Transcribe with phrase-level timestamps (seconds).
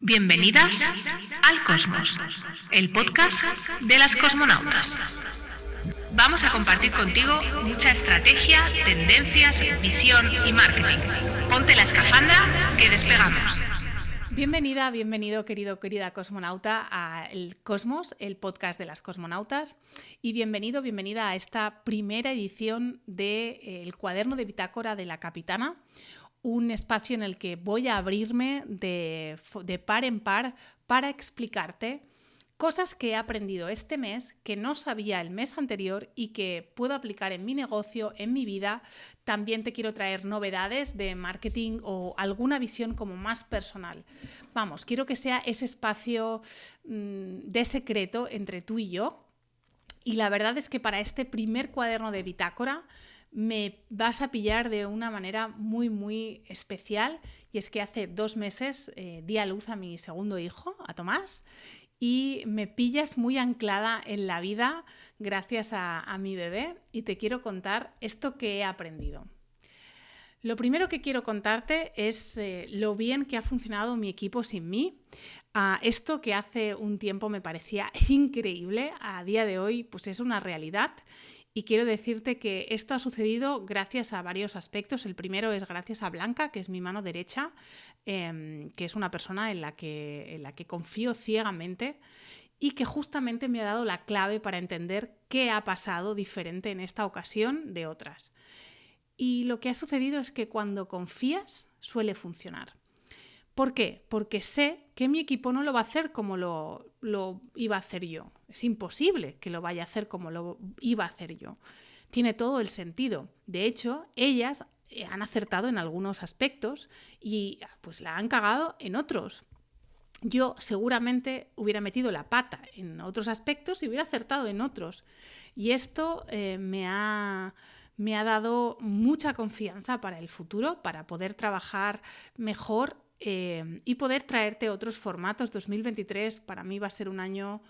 [0.00, 0.76] Bienvenidas
[1.42, 2.16] al Cosmos,
[2.70, 3.36] el podcast
[3.80, 4.96] de las cosmonautas.
[6.12, 10.98] Vamos a compartir contigo mucha estrategia, tendencias, visión y marketing.
[11.50, 13.60] Ponte la escafandra que despegamos.
[14.30, 19.74] Bienvenida, bienvenido querido, querida cosmonauta a El Cosmos, el podcast de las cosmonautas.
[20.22, 25.74] Y bienvenido, bienvenida a esta primera edición del de, cuaderno de bitácora de la capitana,
[26.42, 30.54] un espacio en el que voy a abrirme de, de par en par
[30.86, 32.02] para explicarte
[32.58, 36.92] cosas que he aprendido este mes que no sabía el mes anterior y que puedo
[36.92, 38.82] aplicar en mi negocio, en mi vida.
[39.24, 44.04] También te quiero traer novedades de marketing o alguna visión como más personal.
[44.54, 46.42] Vamos, quiero que sea ese espacio
[46.84, 49.24] mmm, de secreto entre tú y yo.
[50.02, 52.82] Y la verdad es que para este primer cuaderno de bitácora,
[53.30, 57.20] me vas a pillar de una manera muy, muy especial.
[57.52, 60.94] Y es que hace dos meses eh, di a luz a mi segundo hijo, a
[60.94, 61.44] Tomás,
[62.00, 64.84] y me pillas muy anclada en la vida
[65.18, 69.26] gracias a, mi bebé y te quiero contar esto que he aprendido.
[70.40, 74.70] Lo primero que quiero contarte es eh, lo bien que ha funcionado mi equipo sin
[74.70, 75.00] mí.
[75.54, 80.20] Uh, esto que hace un tiempo me parecía increíble, a día de hoy pues es
[80.20, 80.92] una realidad
[81.58, 85.06] y quiero decirte que esto ha sucedido gracias a varios aspectos.
[85.06, 87.50] El primero es gracias a Blanca, que es mi mano derecha,
[88.06, 91.98] eh, que es una persona en la que confío ciegamente
[92.60, 96.78] y que justamente me ha dado la clave para entender qué ha pasado diferente en
[96.78, 98.30] esta ocasión de otras.
[99.16, 102.74] Y lo que ha sucedido es que cuando confías suele funcionar.
[103.58, 104.04] ¿Por qué?
[104.08, 106.92] Porque sé que mi equipo no lo va a hacer como lo,
[107.56, 108.30] iba a hacer yo.
[108.46, 111.58] Es imposible que lo vaya a hacer como lo iba a hacer yo.
[112.12, 113.28] Tiene todo el sentido.
[113.46, 114.64] De hecho, ellas
[115.10, 116.88] han acertado en algunos aspectos
[117.20, 119.44] y pues la han cagado en otros.
[120.22, 125.02] Yo seguramente hubiera metido la pata en otros aspectos y hubiera acertado en otros.
[125.56, 127.56] Y esto eh, me ha
[127.96, 132.00] me ha dado mucha confianza para el futuro, para poder trabajar
[132.36, 135.50] mejor eh, y poder traerte otros formatos.
[135.50, 137.62] 2023 para mí va a ser un año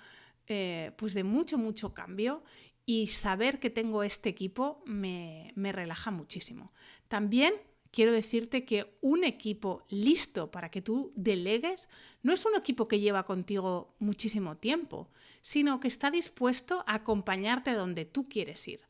[0.46, 2.42] eh, pues de mucho, mucho cambio
[2.86, 6.72] y saber que tengo este equipo me, me relaja muchísimo.
[7.08, 7.54] También
[7.90, 11.88] quiero decirte que un equipo listo para que tú delegues
[12.22, 15.10] no es un equipo que lleva contigo muchísimo tiempo,
[15.40, 18.80] sino que está dispuesto a acompañarte donde tú quieres ir.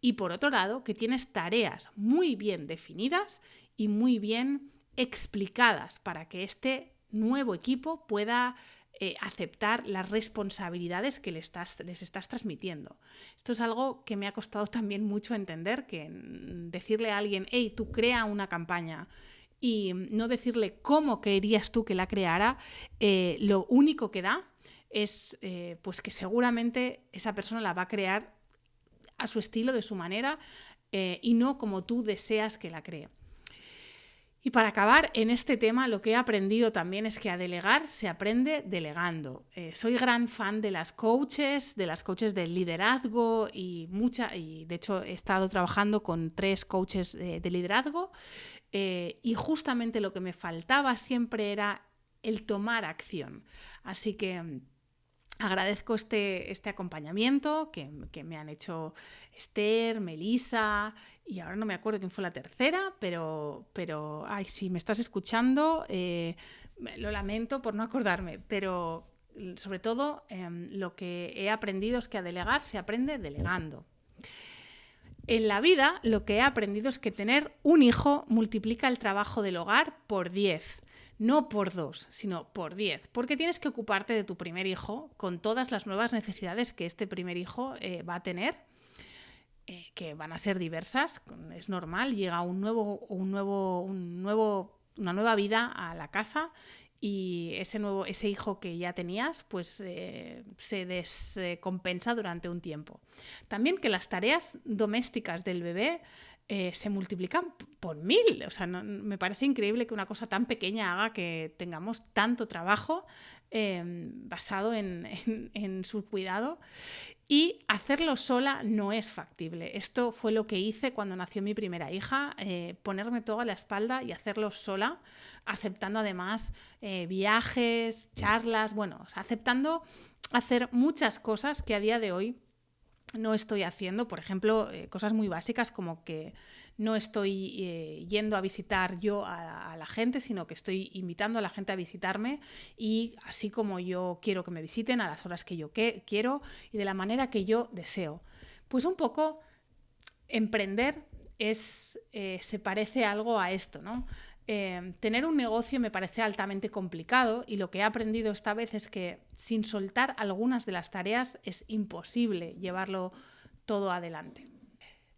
[0.00, 3.40] Y por otro lado, que tienes tareas muy bien definidas
[3.76, 8.56] y muy bien explicadas para que este nuevo equipo pueda
[8.98, 12.96] eh, aceptar las responsabilidades que les estás, les estás transmitiendo.
[13.36, 17.74] Esto es algo que me ha costado también mucho entender, que decirle a alguien, hey,
[17.76, 19.06] tú crea una campaña
[19.60, 22.56] y no decirle cómo querías tú que la creara,
[22.98, 24.48] eh, lo único que da
[24.88, 28.34] es eh, pues que seguramente esa persona la va a crear
[29.18, 30.38] a su estilo, de su manera,
[30.90, 33.10] y no como tú deseas que la cree.
[34.46, 37.88] Y para acabar en este tema, lo que he aprendido también es que a delegar
[37.88, 39.44] se aprende delegando.
[39.56, 44.64] Eh, soy gran fan de las coaches, de las coaches del liderazgo y mucha, y
[44.66, 48.12] de hecho he estado trabajando con tres coaches de, de liderazgo
[48.70, 51.82] eh, y justamente lo que me faltaba siempre era
[52.22, 53.42] el tomar acción.
[53.82, 54.60] Así que
[55.38, 58.94] Agradezco este, este acompañamiento que, que, me han hecho
[59.34, 60.94] Esther, Melisa
[61.26, 64.98] y ahora no me acuerdo quién fue la tercera, pero, pero ay, si me estás
[64.98, 66.36] escuchando, eh,
[66.96, 69.06] lo lamento por no acordarme, pero
[69.56, 73.84] sobre todo eh, lo que he aprendido es que a delegar se aprende delegando.
[75.28, 79.42] En la vida lo que he aprendido es que tener un hijo multiplica el trabajo
[79.42, 80.82] del hogar por 10
[81.18, 85.38] no por dos, sino por diez, porque tienes que ocuparte de tu primer hijo con
[85.38, 88.56] todas las nuevas necesidades que este primer hijo eh, va a tener,
[89.66, 91.22] eh, que van a ser diversas,
[91.54, 96.50] es normal, llega un nuevo, un nuevo, un nuevo, una nueva vida a la casa
[97.00, 103.00] y ese nuevo ese hijo que ya tenías pues eh, se descompensa durante un tiempo.
[103.48, 106.00] También que las tareas domésticas del bebé
[106.48, 108.44] eh, se multiplican por mil.
[108.46, 113.04] O sea, me parece increíble que una cosa tan pequeña haga que tengamos tanto trabajo
[113.50, 116.60] em, basado en, su cuidado.
[117.26, 119.76] Y hacerlo sola no es factible.
[119.76, 123.52] Esto fue lo que hice cuando nació mi primera hija, eh, ponerme todo a la
[123.52, 125.00] espalda y hacerlo sola,
[125.46, 129.82] aceptando además eh, viajes, charlas, bueno, aceptando
[130.30, 132.36] hacer muchas cosas que a día de hoy
[133.18, 136.34] no estoy haciendo, por ejemplo, eh, cosas muy básicas como que
[136.78, 141.42] no estoy eh, yendo a visitar yo a, la gente, sino que estoy invitando a
[141.42, 142.40] la gente a visitarme
[142.76, 146.42] y así como yo quiero que me visiten a las horas que yo quiero
[146.72, 148.22] y de la manera que yo deseo.
[148.68, 149.40] Pues un poco
[150.28, 151.04] emprender
[151.38, 154.06] es, eh, se parece algo a esto, ¿no?
[154.48, 158.74] Em, tener un negocio me parece altamente complicado y lo que he aprendido esta vez
[158.74, 163.12] es que sin soltar algunas de las tareas es imposible llevarlo
[163.64, 164.46] todo adelante.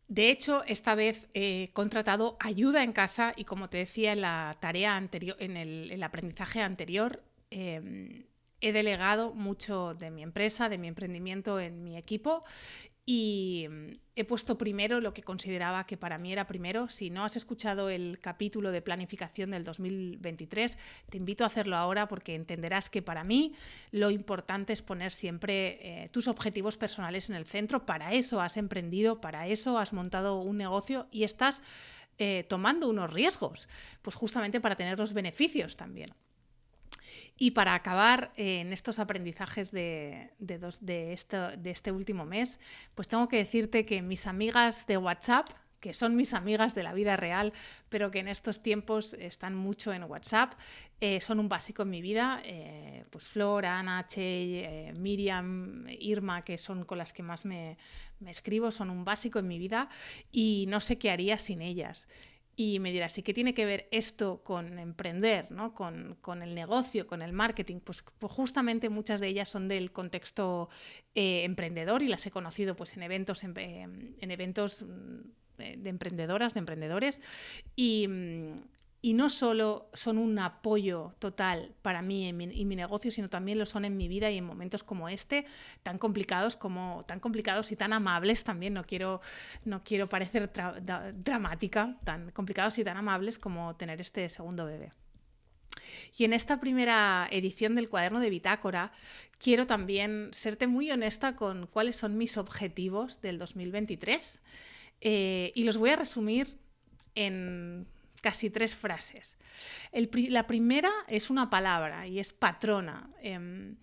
[0.09, 4.57] De hecho, esta vez he contratado ayuda en casa y como te decía en la
[4.61, 8.25] tarea anterior, en el, aprendizaje anterior, em,
[8.63, 12.45] he delegado mucho de mi empresa, de mi emprendimiento en mi equipo
[13.11, 16.91] y mm, he puesto primero lo que consideraba que para mí era primero.
[16.91, 20.77] Si no has escuchado el capítulo de planificación del 2023,
[21.09, 23.55] te invito a hacerlo ahora porque entenderás que para mí
[23.93, 27.87] lo importante es poner siempre eh, tus objetivos personales en el centro.
[27.87, 31.63] Para eso has emprendido, para eso has montado un negocio y estás
[32.19, 33.71] eh, tomando unos riesgos,
[34.03, 36.13] pues justamente para tener los beneficios también.
[37.37, 41.13] Y para acabar eh, en estos aprendizajes de, de,
[41.65, 42.61] este último mes,
[42.95, 45.49] pues tengo que decirte que mis amigas de WhatsApp,
[45.81, 47.53] que son mis amigas de la vida real,
[47.89, 50.55] pero que en estos tiempos están mucho en WhatsApp,
[51.01, 52.43] eh, son un básico en mi vida.
[52.45, 57.79] Eh, pues Flor, Ana, Che, Miriam, Irma, que son con las que más me,
[58.19, 59.89] me escribo, son un básico en mi vida
[60.33, 62.09] y no sé qué haría sin ellas.
[62.61, 65.75] Y me dirás, ¿y qué tiene que ver esto con emprender, ¿no?
[65.75, 67.79] con, con el negocio, con el marketing?
[67.79, 70.69] Pues, pues, justamente muchas de ellas son del contexto
[71.15, 75.21] eh, emprendedor y las he conocido pues, en eventos, en, en eventos mm,
[75.57, 77.23] de emprendedoras, de emprendedores.
[77.77, 78.63] Y, mm,
[79.01, 83.67] y no solo son un apoyo total para mí y mi, negocio, sino también lo
[83.67, 85.47] son en mi vida y en momentos como este,
[85.83, 89.21] tan complicados como tan complicados y tan amables también, no quiero,
[89.65, 90.51] no quiero parecer
[91.15, 94.93] dramática, tan complicados y tan amables como tener este segundo bebé.
[96.17, 98.91] Y en esta primera edición del cuaderno de bitácora
[99.39, 104.41] quiero también serte muy honesta con cuáles son mis objetivos del 2023
[105.01, 106.59] eh, y los voy a resumir
[107.15, 107.87] en
[108.21, 109.37] casi tres frases.
[109.93, 113.11] la primera es una palabra y es patrona.
[113.23, 113.77] Em,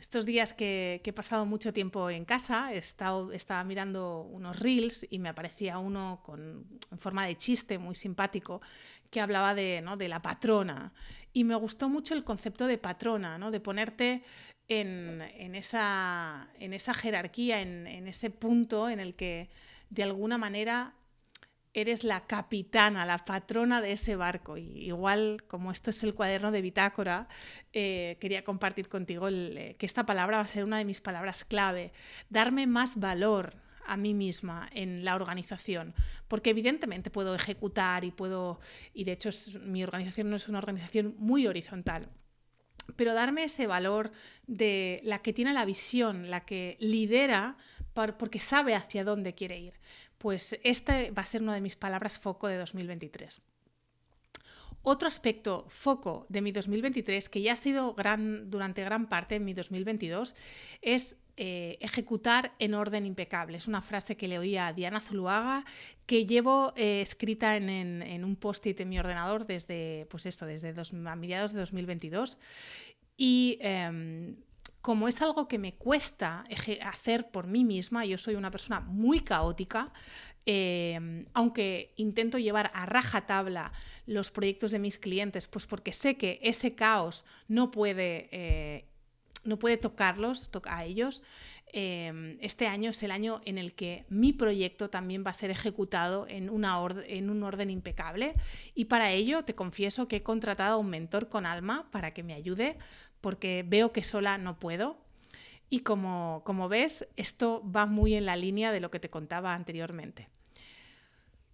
[0.00, 5.06] estos días que, he pasado mucho tiempo en casa, he estado, estaba mirando unos reels
[5.10, 8.62] y me aparecía uno con, en forma de chiste muy simpático
[9.10, 9.98] que hablaba de, ¿no?
[9.98, 10.94] de la patrona.
[11.34, 13.50] Y me gustó mucho el concepto de patrona, ¿no?
[13.50, 14.22] de ponerte
[14.68, 19.50] en, en, esa, en esa jerarquía, en, en ese punto en el que
[19.90, 20.94] de alguna manera
[21.72, 24.56] eres la capitana, la patrona de ese barco.
[24.56, 27.28] Y igual, como esto es el cuaderno de bitácora,
[27.72, 31.44] eh, quería compartir contigo eh, que esta palabra va a ser una de mis palabras
[31.44, 31.92] clave.
[32.28, 33.54] Darme más valor
[33.86, 35.94] a mí misma en la organización,
[36.28, 38.60] porque evidentemente puedo ejecutar y puedo,
[38.94, 39.30] y de hecho
[39.62, 42.08] mi organización no es una organización muy horizontal,
[42.96, 44.12] pero darme ese valor
[44.46, 47.56] de la que tiene la visión, la que lidera
[47.92, 49.74] porque sabe hacia dónde quiere ir.
[50.18, 53.40] Pues este va a ser una de mis palabras foco de 2023.
[54.82, 59.40] Otro aspecto foco de mi 2023, que ya ha sido gran, durante gran parte de
[59.40, 60.34] mi 2022,
[60.80, 63.56] es eh, ejecutar en orden impecable.
[63.56, 65.64] Es una frase que le oí a Diana Zuluaga,
[66.04, 71.16] que llevo eh, escrita en, un post-it en mi ordenador desde, pues esto, desde a
[71.16, 72.36] mediados de 2022.
[73.16, 74.36] Y em,
[74.82, 76.44] como es algo que me cuesta
[76.82, 79.94] hacer por mí misma, yo soy una persona muy caótica,
[80.44, 83.72] em, aunque intento llevar a rajatabla
[84.04, 88.89] los proyectos de mis clientes, pues porque sé que ese caos no puede, eh,
[89.44, 91.22] no puede tocarlos, a ellos.
[91.72, 95.50] Em, este año es el año en el que mi proyecto también va a ser
[95.50, 98.34] ejecutado en, una en un orden impecable
[98.74, 102.24] y para ello te confieso que he contratado a un mentor con alma para que
[102.24, 102.76] me ayude
[103.20, 104.98] porque veo que sola no puedo.
[105.72, 109.54] Y como, como ves, esto va muy en la línea de lo que te contaba
[109.54, 110.28] anteriormente.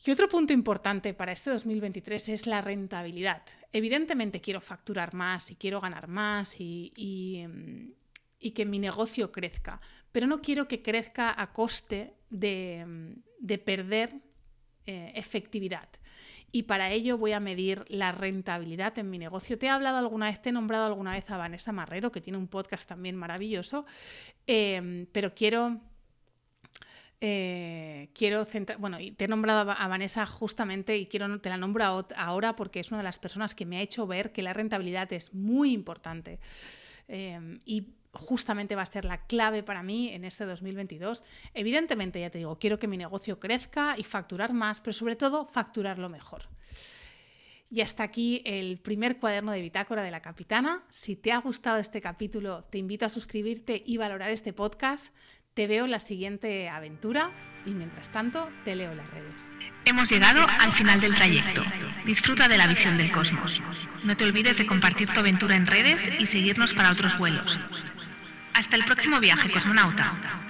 [0.05, 3.43] Y otro punto importante para este 2023 es la rentabilidad.
[3.73, 9.81] Evidentemente quiero facturar más y quiero ganar más y, y, mm, que mi negocio crezca,
[10.13, 14.21] pero no quiero que crezca a coste de, mm, de perder
[14.87, 15.89] eh, efectividad
[16.53, 19.59] y para ello voy a medir la rentabilidad en mi negocio.
[19.59, 22.39] Te he hablado alguna vez, te he nombrado alguna vez a Vanessa Marrero, que tiene
[22.39, 23.85] un podcast también maravilloso,
[24.47, 25.81] em, pero quiero...
[27.21, 32.05] Eh, quiero centrar, bueno, te he nombrado a Vanessa justamente y quiero te la nombro
[32.17, 35.11] ahora porque es una de las personas que me ha hecho ver que la rentabilidad
[35.13, 36.39] es muy importante.
[37.09, 41.25] Em, y justamente va a ser la clave para mí en este 2022.
[41.55, 45.45] Evidentemente, ya te digo, quiero que mi negocio crezca y facturar más, pero sobre todo
[45.45, 46.43] facturarlo mejor.
[47.69, 50.85] Y hasta aquí el primer cuaderno de bitácora de la capitana.
[50.91, 55.13] Si te ha gustado este capítulo, te invito a suscribirte y valorar este podcast.
[55.57, 57.31] Te veo la siguiente aventura
[57.65, 59.51] y mientras tanto te leo las redes.
[59.87, 61.65] Hemos llegado al final del trayecto.
[62.05, 63.59] Disfruta de la visión del cosmos.
[64.05, 67.59] No te olvides de compartir tu aventura en redes y seguirnos para otros vuelos.
[68.53, 70.46] Hasta el próximo viaje, cosmonauta.